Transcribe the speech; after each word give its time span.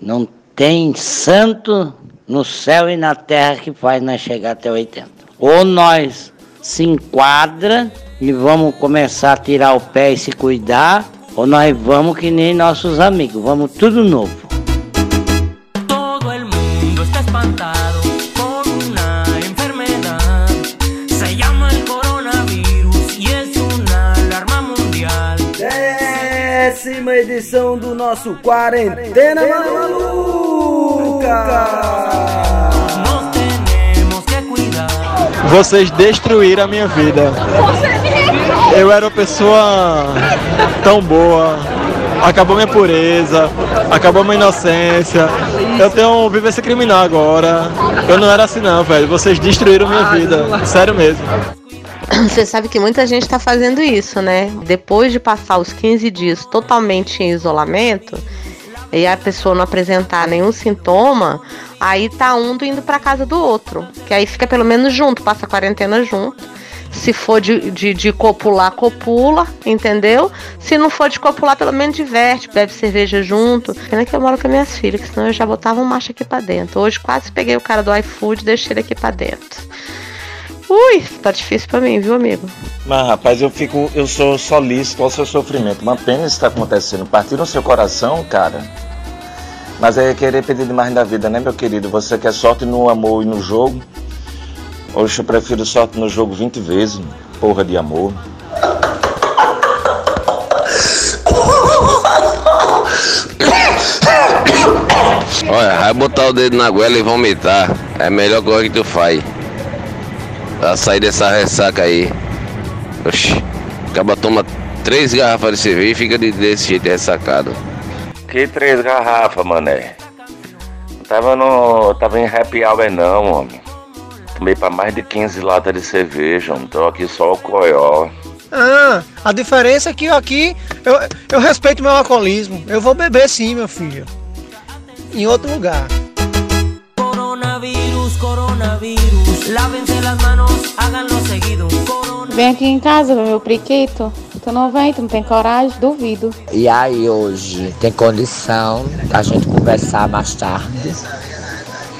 Não 0.00 0.26
tem 0.54 0.94
santo 0.94 1.92
no 2.26 2.44
céu 2.44 2.90
e 2.90 2.96
na 2.96 3.14
terra 3.14 3.56
que 3.56 3.72
faz 3.72 4.02
nós 4.02 4.20
chegar 4.20 4.52
até 4.52 4.70
80. 4.70 5.08
Ou 5.38 5.64
nós 5.64 6.32
se 6.60 6.84
enquadra 6.84 7.90
e 8.20 8.32
vamos 8.32 8.74
começar 8.76 9.32
a 9.32 9.36
tirar 9.36 9.74
o 9.74 9.80
pé 9.80 10.12
e 10.12 10.18
se 10.18 10.32
cuidar, 10.32 11.08
ou 11.36 11.46
nós 11.46 11.76
vamos 11.76 12.18
que 12.18 12.30
nem 12.30 12.52
nossos 12.54 12.98
amigos, 12.98 13.42
vamos 13.42 13.72
tudo 13.72 14.02
novo. 14.02 14.47
Décima 26.68 27.16
edição 27.16 27.78
do 27.78 27.94
nosso 27.94 28.34
Quarentena 28.42 29.40
Maluca! 29.48 31.08
Que 34.26 34.42
cuidar. 34.42 34.86
Vocês 35.48 35.90
destruíram 35.92 36.64
a 36.64 36.66
minha 36.66 36.86
vida. 36.88 37.32
Eu 38.76 38.92
era 38.92 39.06
uma 39.06 39.10
pessoa 39.10 40.08
tão 40.84 41.00
boa. 41.00 41.58
Acabou 42.22 42.54
minha 42.54 42.68
pureza, 42.68 43.48
acabou 43.90 44.22
minha 44.22 44.36
inocência. 44.36 45.26
Eu 45.80 45.90
tenho 45.90 46.28
vivência 46.28 46.62
criminal 46.62 47.02
agora. 47.02 47.70
Eu 48.06 48.18
não 48.18 48.30
era 48.30 48.44
assim 48.44 48.60
não, 48.60 48.84
velho. 48.84 49.08
Vocês 49.08 49.38
destruíram 49.38 49.88
minha 49.88 50.04
vida. 50.10 50.44
Sério 50.66 50.94
mesmo. 50.94 51.24
Você 52.28 52.44
sabe 52.46 52.68
que 52.68 52.80
muita 52.80 53.06
gente 53.06 53.22
está 53.22 53.38
fazendo 53.38 53.80
isso, 53.80 54.20
né? 54.20 54.50
Depois 54.64 55.12
de 55.12 55.20
passar 55.20 55.58
os 55.58 55.72
15 55.72 56.10
dias 56.10 56.44
totalmente 56.46 57.22
em 57.22 57.30
isolamento 57.30 58.18
e 58.92 59.06
a 59.06 59.16
pessoa 59.16 59.54
não 59.54 59.62
apresentar 59.62 60.26
nenhum 60.26 60.50
sintoma, 60.50 61.40
aí 61.78 62.08
tá 62.08 62.34
um 62.34 62.56
indo 62.62 62.82
para 62.82 62.98
casa 62.98 63.26
do 63.26 63.38
outro. 63.38 63.86
Que 64.06 64.14
aí 64.14 64.26
fica 64.26 64.46
pelo 64.46 64.64
menos 64.64 64.94
junto, 64.94 65.22
passa 65.22 65.46
a 65.46 65.48
quarentena 65.48 66.02
junto. 66.04 66.58
Se 66.90 67.12
for 67.12 67.38
de, 67.38 67.70
de, 67.70 67.92
de 67.92 68.12
copular, 68.14 68.70
copula, 68.72 69.46
entendeu? 69.66 70.32
Se 70.58 70.78
não 70.78 70.88
for 70.88 71.10
de 71.10 71.20
copular, 71.20 71.54
pelo 71.54 71.72
menos 71.72 71.94
diverte, 71.94 72.48
bebe 72.48 72.72
cerveja 72.72 73.22
junto. 73.22 73.74
Pena 73.90 74.06
que 74.06 74.16
eu 74.16 74.20
moro 74.20 74.38
com 74.38 74.46
as 74.46 74.50
minhas 74.50 74.78
filhas, 74.78 75.02
senão 75.02 75.26
eu 75.26 75.32
já 75.34 75.44
botava 75.44 75.80
um 75.80 75.84
macho 75.84 76.12
aqui 76.12 76.24
pra 76.24 76.40
dentro. 76.40 76.80
Hoje 76.80 76.98
quase 76.98 77.30
peguei 77.30 77.56
o 77.56 77.60
cara 77.60 77.82
do 77.82 77.94
iFood 77.94 78.40
e 78.40 78.44
deixei 78.46 78.72
ele 78.72 78.80
aqui 78.80 78.94
pra 78.94 79.10
dentro. 79.10 79.68
Ui, 80.70 81.02
tá 81.22 81.32
difícil 81.32 81.66
pra 81.66 81.80
mim, 81.80 81.98
viu, 81.98 82.14
amigo? 82.14 82.46
Mas 82.84 83.06
rapaz, 83.06 83.40
eu 83.40 83.48
fico, 83.48 83.90
eu 83.94 84.06
sou 84.06 84.36
solícito 84.36 85.02
ao 85.02 85.08
seu 85.08 85.24
sofrimento. 85.24 85.80
Uma 85.80 85.96
pena 85.96 86.26
isso 86.26 86.36
está 86.36 86.48
acontecendo. 86.48 87.06
Partir 87.06 87.36
no 87.36 87.46
seu 87.46 87.62
coração, 87.62 88.22
cara. 88.24 88.62
Mas 89.80 89.96
é 89.96 90.12
querer 90.12 90.44
pedir 90.44 90.66
demais 90.66 90.92
da 90.92 91.04
vida, 91.04 91.30
né, 91.30 91.40
meu 91.40 91.54
querido? 91.54 91.88
Você 91.88 92.18
quer 92.18 92.34
sorte 92.34 92.66
no 92.66 92.90
amor 92.90 93.22
e 93.22 93.26
no 93.26 93.40
jogo? 93.40 93.80
Hoje 94.92 95.20
eu 95.20 95.24
prefiro 95.24 95.64
sorte 95.64 95.98
no 95.98 96.08
jogo 96.08 96.34
20 96.34 96.60
vezes. 96.60 97.00
Porra 97.40 97.64
de 97.64 97.76
amor. 97.76 98.12
Olha, 105.50 105.78
vai 105.78 105.94
botar 105.94 106.26
o 106.26 106.32
dedo 106.32 106.56
na 106.58 106.68
goela 106.68 106.98
e 106.98 107.02
vomitar. 107.02 107.70
É 107.98 108.08
a 108.08 108.10
melhor 108.10 108.42
coisa 108.42 108.64
que 108.64 108.70
tu 108.70 108.84
faz. 108.84 109.22
Pra 110.58 110.76
sair 110.76 111.00
dessa 111.00 111.30
ressaca 111.30 111.82
aí. 111.82 112.10
Oxi. 113.04 113.42
Acaba 113.90 114.16
toma 114.16 114.44
três 114.84 115.14
garrafas 115.14 115.52
de 115.52 115.56
cerveja 115.58 115.92
e 115.92 115.94
fica 115.94 116.18
de- 116.18 116.32
desse 116.32 116.68
jeito 116.68 116.84
ressacado. 116.84 117.54
Que 118.28 118.46
três 118.46 118.82
garrafas, 118.82 119.44
mané. 119.44 119.94
Não 120.90 120.98
tava 121.08 121.36
no. 121.36 121.94
tava 121.94 122.18
em 122.20 122.26
happy 122.26 122.64
hour 122.64 122.90
não, 122.90 123.24
homem. 123.32 123.60
Tomei 124.36 124.54
pra 124.54 124.70
mais 124.70 124.94
de 124.94 125.02
15 125.02 125.40
latas 125.40 125.72
de 125.72 125.80
cerveja, 125.80 126.54
não 126.54 126.66
tô 126.66 126.86
aqui 126.86 127.08
só 127.08 127.32
o 127.32 127.36
coió. 127.38 128.08
Ah, 128.52 129.02
a 129.24 129.32
diferença 129.32 129.90
é 129.90 129.94
que 129.94 130.08
aqui 130.08 130.56
eu, 130.84 130.98
eu 131.32 131.40
respeito 131.40 131.82
meu 131.82 131.90
alcoolismo. 131.92 132.62
Eu 132.68 132.80
vou 132.80 132.94
beber 132.94 133.28
sim, 133.28 133.54
meu 133.54 133.66
filho. 133.68 134.04
Em 135.12 135.26
outro 135.26 135.50
lugar. 135.50 135.86
Vem 142.34 142.50
aqui 142.50 142.64
em 142.66 142.78
casa, 142.78 143.14
meu 143.14 143.40
priquito. 143.40 144.12
Tu 144.42 144.52
não 144.52 144.70
vem, 144.70 144.92
tu 144.92 145.02
não 145.02 145.08
tem 145.08 145.22
coragem? 145.22 145.78
Duvido. 145.80 146.30
E 146.52 146.68
aí 146.68 147.08
hoje 147.08 147.74
tem 147.80 147.90
condição 147.90 148.86
da 149.06 149.22
gente 149.22 149.46
conversar 149.46 150.08
mais 150.08 150.34
tarde? 150.34 150.94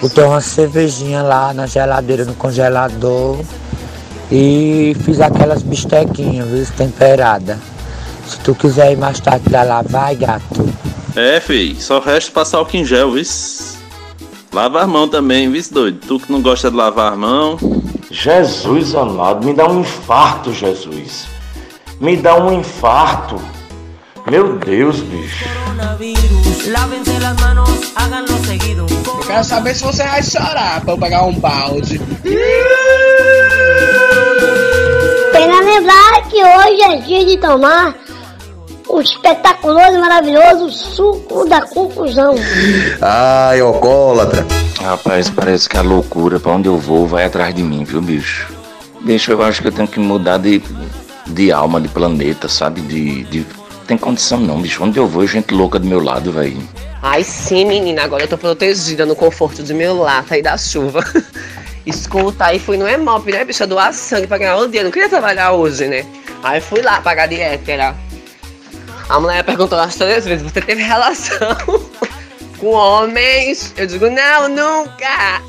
Botei 0.01 0.25
uma 0.25 0.41
cervejinha 0.41 1.23
lá 1.23 1.53
na 1.53 1.67
geladeira, 1.67 2.25
no 2.25 2.35
congelador. 2.35 3.39
E 4.31 4.97
fiz 5.05 5.21
aquelas 5.21 5.63
bistequinhas, 5.63 6.47
viu? 6.49 6.67
Temperada. 6.77 7.59
Se 8.27 8.39
tu 8.41 8.55
quiser 8.55 8.93
ir 8.93 8.97
mais 8.97 9.19
tarde 9.19 9.49
pra 9.49 9.63
lá, 9.63 9.83
vai, 9.83 10.15
gato. 10.15 10.73
É, 11.17 11.41
fei, 11.41 11.77
só 11.81 11.99
resta 11.99 12.31
passar 12.31 12.59
álcool 12.59 12.77
em 12.77 12.85
gel, 12.85 13.13
vis. 13.13 13.68
Lava 14.53 14.83
as 14.83 14.89
mãos 14.89 15.09
também, 15.09 15.51
vis 15.51 15.69
doido. 15.69 16.01
Tu 16.07 16.19
que 16.21 16.33
não 16.33 16.41
gosta 16.41 16.71
de 16.71 16.77
lavar 16.77 17.13
as 17.13 17.19
mãos. 17.19 17.61
Jesus 18.11 18.95
amado, 18.95 19.47
me 19.47 19.53
dá 19.53 19.69
um 19.69 19.81
infarto, 19.81 20.53
Jesus. 20.53 21.27
Me 22.01 22.17
dá 22.17 22.37
um 22.37 22.61
infarto. 22.61 23.39
Meu 24.31 24.59
Deus, 24.59 25.01
bicho. 25.01 25.45
Eu 29.07 29.27
quero 29.27 29.45
saber 29.45 29.75
se 29.75 29.85
você 29.85 30.05
vai 30.05 30.23
chorar 30.23 30.81
pra 30.81 30.95
eu 30.95 30.99
pegar 30.99 31.25
um 31.25 31.35
balde. 31.39 32.01
Pena 35.33 35.61
lembrar 35.61 36.23
que 36.29 36.43
hoje 36.43 36.83
é 36.83 36.97
dia 36.99 37.25
de 37.27 37.37
tomar 37.39 37.95
o 38.88 39.00
espetaculoso 39.00 39.97
e 39.97 39.99
maravilhoso 39.99 40.71
suco 40.71 41.47
da 41.47 41.62
conclusão. 41.62 42.34
Ai, 43.00 43.60
alcoólatra. 43.60 44.47
Rapaz, 44.81 45.28
parece 45.28 45.69
que 45.69 45.76
a 45.76 45.82
loucura 45.82 46.41
pra 46.41 46.53
onde 46.53 46.69
eu 46.69 46.78
vou 46.78 47.06
vai 47.06 47.25
atrás 47.25 47.54
de 47.54 47.62
mim, 47.62 47.84
viu, 47.84 48.00
bicho? 48.00 48.49
Bicho, 49.00 49.31
eu 49.31 49.43
acho 49.43 49.60
que 49.60 49.69
eu 49.69 49.72
tenho 49.72 49.87
que 49.87 50.00
mudar 50.00 50.38
de, 50.38 50.62
de 51.26 51.53
alma, 51.53 51.81
de 51.81 51.88
planeta, 51.88 52.49
sabe? 52.49 52.81
De, 52.81 53.25
de... 53.25 53.47
Tem 53.87 53.97
condição 53.97 54.41
não, 54.41 54.60
bicho. 54.60 54.82
Onde 54.82 54.99
eu 54.99 55.06
vou, 55.06 55.26
gente 55.26 55.55
louca 55.55 55.78
do 55.78 55.87
meu 55.87 56.03
lado, 56.03 56.32
velho. 56.32 56.59
Ai 57.03 57.22
sim, 57.22 57.65
menina, 57.65 58.03
agora 58.03 58.25
eu 58.25 58.28
tô 58.28 58.37
protegida 58.37 59.06
no 59.06 59.15
conforto 59.15 59.62
do 59.62 59.75
meu 59.75 59.97
lata 59.97 60.37
e 60.37 60.43
da 60.43 60.56
chuva. 60.56 61.05
Escuta, 61.87 62.47
aí 62.47 62.59
fui 62.59 62.76
no 62.76 62.87
EMOP, 62.87 63.31
né, 63.31 63.44
bicha, 63.44 63.66
doar 63.66 63.94
sangue 63.94 64.26
pra 64.26 64.37
ganhar 64.37 64.56
o 64.56 64.69
dia. 64.69 64.82
Não 64.82 64.91
queria 64.91 65.09
trabalhar 65.09 65.53
hoje, 65.53 65.87
né? 65.87 66.05
Aí 66.43 66.60
fui 66.60 66.82
lá 66.82 67.00
pagar 67.00 67.26
de 67.26 67.41
hétera. 67.41 67.94
A 69.09 69.19
mulher 69.19 69.43
perguntou 69.43 69.79
umas 69.79 69.97
três 69.97 70.25
vezes, 70.27 70.43
você 70.51 70.61
teve 70.61 70.83
relação 70.83 71.57
com 72.61 72.67
homens? 72.69 73.73
Eu 73.77 73.87
digo, 73.87 74.11
não, 74.11 74.49
nunca. 74.49 75.43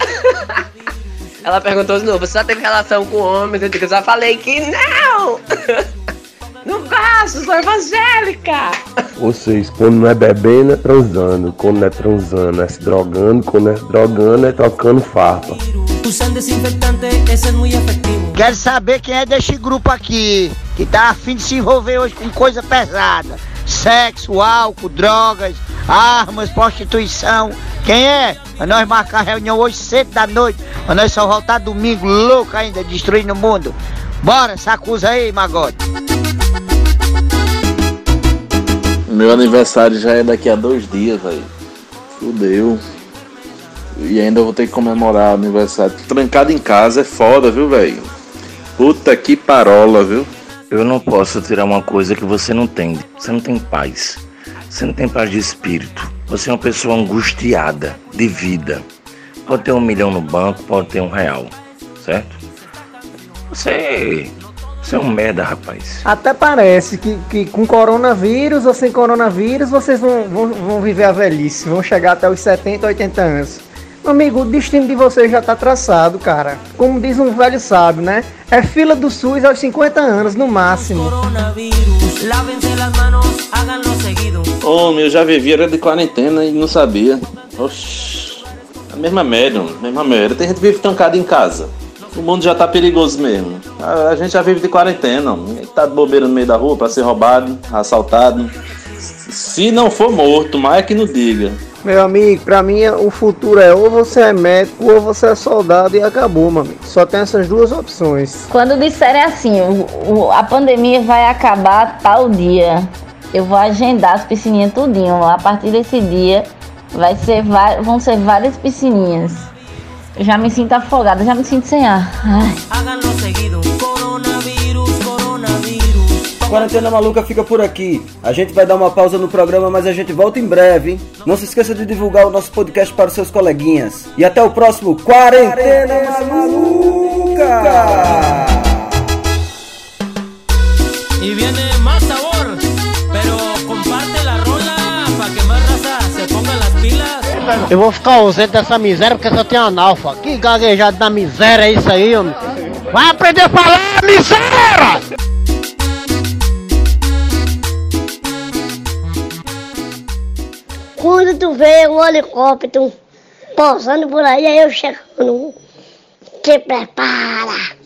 Ela 1.43 1.59
perguntou 1.59 1.99
de 1.99 2.05
novo, 2.05 2.19
você 2.19 2.37
já 2.37 2.43
teve 2.43 2.61
relação 2.61 3.05
com 3.05 3.17
homens? 3.17 3.63
Eu 3.63 3.69
digo, 3.69 3.85
eu 3.85 3.89
já 3.89 4.01
falei 4.01 4.37
que 4.37 4.61
não. 4.61 5.39
Não 6.65 6.81
gosto, 6.81 7.45
sou 7.45 7.55
evangélica. 7.55 8.71
Vocês, 9.17 9.69
quando 9.69 9.95
não 9.95 10.09
é 10.09 10.13
bebendo, 10.13 10.73
é 10.73 10.75
transando. 10.75 11.53
Quando 11.53 11.79
não 11.79 11.87
é 11.87 11.89
transando, 11.89 12.61
é 12.61 12.67
se 12.67 12.81
drogando. 12.81 13.43
Quando 13.43 13.63
não 13.63 13.71
é 13.71 13.77
se 13.77 13.85
drogando, 13.85 14.45
é 14.45 14.51
trocando 14.51 15.01
farpa. 15.01 15.57
Efectivo. 17.77 18.33
Quero 18.35 18.55
saber 18.55 18.99
quem 18.99 19.15
é 19.15 19.25
deste 19.25 19.55
grupo 19.57 19.89
aqui, 19.89 20.51
que 20.79 20.85
tá 20.85 21.09
afim 21.09 21.35
de 21.35 21.41
se 21.41 21.55
envolver 21.55 21.99
hoje 21.99 22.15
com 22.15 22.29
coisa 22.29 22.63
pesada. 22.63 23.37
Sexo, 23.65 24.41
álcool, 24.41 24.87
drogas, 24.87 25.53
armas, 25.85 26.49
prostituição. 26.51 27.51
Quem 27.83 28.07
é? 28.07 28.37
Pra 28.55 28.65
nós 28.65 28.87
marcar 28.87 29.23
reunião 29.23 29.57
hoje 29.57 29.75
cedo 29.75 30.11
da 30.11 30.25
noite. 30.25 30.63
Pra 30.85 30.95
nós 30.95 31.11
só 31.11 31.27
voltar 31.27 31.57
domingo 31.57 32.07
louco 32.07 32.55
ainda, 32.55 32.81
destruindo 32.81 33.33
o 33.33 33.35
mundo. 33.35 33.75
Bora, 34.23 34.55
sacusa 34.55 35.09
aí, 35.09 35.33
Magote. 35.33 35.75
Meu 39.09 39.33
aniversário 39.33 39.99
já 39.99 40.11
é 40.11 40.23
daqui 40.23 40.49
a 40.49 40.55
dois 40.55 40.89
dias, 40.89 41.21
velho. 41.21 41.43
Fudeu. 42.17 42.79
E 43.97 44.17
ainda 44.21 44.41
vou 44.41 44.53
ter 44.53 44.67
que 44.67 44.71
comemorar 44.71 45.31
o 45.31 45.33
aniversário. 45.33 45.93
Trancado 46.07 46.53
em 46.53 46.57
casa 46.57 47.01
é 47.01 47.03
foda, 47.03 47.51
viu, 47.51 47.67
velho? 47.67 48.01
Puta 48.77 49.13
que 49.17 49.35
parola, 49.35 50.05
viu? 50.05 50.25
Eu 50.71 50.85
não 50.85 50.99
posso 50.99 51.41
tirar 51.41 51.65
uma 51.65 51.81
coisa 51.81 52.15
que 52.15 52.23
você 52.23 52.53
não 52.53 52.67
tem. 52.67 52.99
Você 53.17 53.31
não 53.31 53.39
tem 53.39 53.57
paz. 53.57 54.19
Você 54.69 54.85
não 54.85 54.93
tem 54.93 55.09
paz 55.09 55.31
de 55.31 55.39
espírito. 55.39 56.11
Você 56.27 56.51
é 56.51 56.53
uma 56.53 56.59
pessoa 56.59 56.95
angustiada 56.95 57.95
de 58.13 58.27
vida. 58.27 58.83
Pode 59.47 59.63
ter 59.63 59.71
um 59.71 59.81
milhão 59.81 60.11
no 60.11 60.21
banco, 60.21 60.61
pode 60.63 60.89
ter 60.89 61.01
um 61.01 61.09
real, 61.09 61.47
certo? 62.05 62.37
Você 63.49 64.29
Você 64.83 64.95
é 64.95 64.99
um 64.99 65.09
merda, 65.09 65.43
rapaz. 65.43 66.01
Até 66.05 66.35
parece 66.35 66.99
que, 66.99 67.17
que 67.31 67.45
com 67.47 67.65
coronavírus 67.65 68.67
ou 68.67 68.73
sem 68.75 68.91
coronavírus 68.91 69.71
vocês 69.71 69.99
vão, 69.99 70.29
vão, 70.29 70.53
vão 70.53 70.81
viver 70.81 71.05
a 71.05 71.11
velhice, 71.11 71.67
vão 71.67 71.81
chegar 71.81 72.11
até 72.11 72.29
os 72.29 72.39
70, 72.41 72.85
80 72.85 73.21
anos. 73.21 73.59
Amigo, 74.05 74.41
o 74.41 74.45
destino 74.45 74.87
de 74.87 74.93
vocês 74.93 75.31
já 75.31 75.41
tá 75.41 75.55
traçado, 75.55 76.19
cara. 76.19 76.59
Como 76.77 77.01
diz 77.01 77.17
um 77.17 77.33
velho 77.33 77.59
sábio, 77.59 78.03
né? 78.03 78.23
É 78.51 78.63
fila 78.63 78.95
do 78.95 79.11
SUS 79.11 79.45
aos 79.45 79.59
50 79.59 79.99
anos, 79.99 80.33
no 80.33 80.47
máximo. 80.47 81.03
Homem, 84.63 85.05
eu 85.05 85.09
já 85.09 85.23
vivi 85.23 85.53
era 85.53 85.67
de 85.67 85.77
quarentena 85.77 86.43
e 86.43 86.51
não 86.51 86.67
sabia. 86.67 87.19
Oxi. 87.59 88.43
A 88.91 88.95
mesma 88.95 89.23
merda, 89.23 89.59
a 89.59 89.81
mesma 89.81 90.03
merda. 90.03 90.33
Tem 90.33 90.47
gente 90.47 90.57
que 90.57 90.65
vive 90.65 90.79
trancada 90.79 91.15
em 91.15 91.21
casa. 91.21 91.69
O 92.15 92.23
mundo 92.23 92.43
já 92.43 92.55
tá 92.55 92.67
perigoso 92.67 93.21
mesmo. 93.21 93.61
A, 93.79 94.09
a 94.09 94.15
gente 94.15 94.31
já 94.31 94.41
vive 94.41 94.59
de 94.59 94.67
quarentena. 94.67 95.37
Tá 95.75 95.85
de 95.85 95.93
bobeira 95.93 96.27
no 96.27 96.33
meio 96.33 96.47
da 96.47 96.55
rua 96.55 96.75
pra 96.75 96.89
ser 96.89 97.01
roubado, 97.01 97.57
assaltado. 97.71 98.49
Se 98.97 99.71
não 99.71 99.91
for 99.91 100.11
morto, 100.11 100.57
mais 100.57 100.79
é 100.79 100.81
que 100.81 100.95
não 100.95 101.05
diga. 101.05 101.51
Meu 101.83 102.03
amigo, 102.03 102.43
pra 102.43 102.61
mim 102.61 102.85
o 102.87 103.09
futuro 103.09 103.59
é 103.59 103.73
ou 103.73 103.89
você 103.89 104.21
é 104.21 104.33
médico 104.33 104.91
ou 104.91 104.99
você 104.99 105.27
é 105.27 105.35
soldado 105.35 105.95
e 105.95 106.03
acabou, 106.03 106.51
meu 106.51 106.61
amigo. 106.63 106.79
Só 106.83 107.05
tem 107.05 107.21
essas 107.21 107.47
duas 107.47 107.71
opções. 107.71 108.45
Quando 108.49 108.77
disserem 108.77 109.23
assim, 109.23 109.61
o- 109.61 109.87
o- 110.13 110.31
a 110.31 110.43
pandemia 110.43 111.01
vai 111.01 111.27
acabar 111.29 111.99
tal 112.03 112.27
dia, 112.29 112.83
eu 113.33 113.45
vou 113.45 113.57
agendar 113.57 114.13
as 114.15 114.23
piscininhas 114.25 114.73
tudinho. 114.73 115.23
A 115.23 115.37
partir 115.37 115.71
desse 115.71 116.01
dia 116.01 116.43
vai 116.91 117.15
ser, 117.15 117.43
va- 117.43 117.79
vão 117.81 117.97
ser 117.99 118.17
várias 118.17 118.57
piscininhas. 118.57 119.31
Eu 120.17 120.25
já 120.25 120.37
me 120.37 120.49
sinto 120.49 120.73
afogada, 120.73 121.23
já 121.23 121.33
me 121.33 121.45
sinto 121.45 121.65
sem 121.65 121.87
ar. 121.87 122.11
Ai. 122.25 122.55
Quarentena 126.49 126.89
Maluca 126.89 127.21
fica 127.23 127.43
por 127.43 127.61
aqui. 127.61 128.03
A 128.23 128.33
gente 128.33 128.53
vai 128.53 128.65
dar 128.65 128.75
uma 128.75 128.89
pausa 128.89 129.19
no 129.19 129.27
programa, 129.27 129.69
mas 129.69 129.85
a 129.85 129.93
gente 129.93 130.11
volta 130.11 130.39
em 130.39 130.47
breve, 130.47 130.91
hein? 130.91 131.01
Não 131.25 131.37
se 131.37 131.45
esqueça 131.45 131.75
de 131.75 131.85
divulgar 131.85 132.25
o 132.25 132.31
nosso 132.31 132.51
podcast 132.51 132.91
para 132.93 133.07
os 133.07 133.13
seus 133.13 133.29
coleguinhas. 133.29 134.07
E 134.17 134.25
até 134.25 134.41
o 134.41 134.49
próximo 134.49 134.95
Quarentena 134.95 136.25
Maluca! 136.27 137.61
Y 141.21 141.35
viene 141.35 141.77
más 141.83 142.01
sabor, 142.03 142.57
pero 143.11 143.37
comparte 143.67 144.23
la 144.23 144.37
rola 144.37 145.05
para 145.19 145.33
que 145.33 145.43
más 145.43 145.61
raza 145.69 145.99
se 146.15 146.33
ponga 146.33 146.55
las 146.55 146.69
pilas. 146.81 147.69
Eu 147.69 147.77
vou 147.77 147.91
ficar 147.91 148.15
ausente 148.15 148.53
dessa 148.53 148.79
miséria 148.79 149.15
porque 149.15 149.29
só 149.35 149.43
tem 149.43 149.59
analfa. 149.59 150.15
Que 150.15 150.37
gaguejado 150.37 150.97
da 150.97 151.11
miséria 151.11 151.65
é 151.65 151.73
isso 151.73 151.91
aí, 151.91 152.15
homem? 152.15 152.33
Vai 152.91 153.09
aprender 153.09 153.41
a 153.41 153.49
falar, 153.49 154.01
miséria! 154.03 155.28
Tu 161.39 161.53
vê 161.53 161.87
um 161.87 162.05
helicóptero 162.05 162.91
pousando 163.55 164.07
por 164.09 164.23
aí, 164.23 164.45
aí 164.45 164.59
eu 164.59 164.69
chegando. 164.69 165.53
Te 166.43 166.59
prepara. 166.59 167.78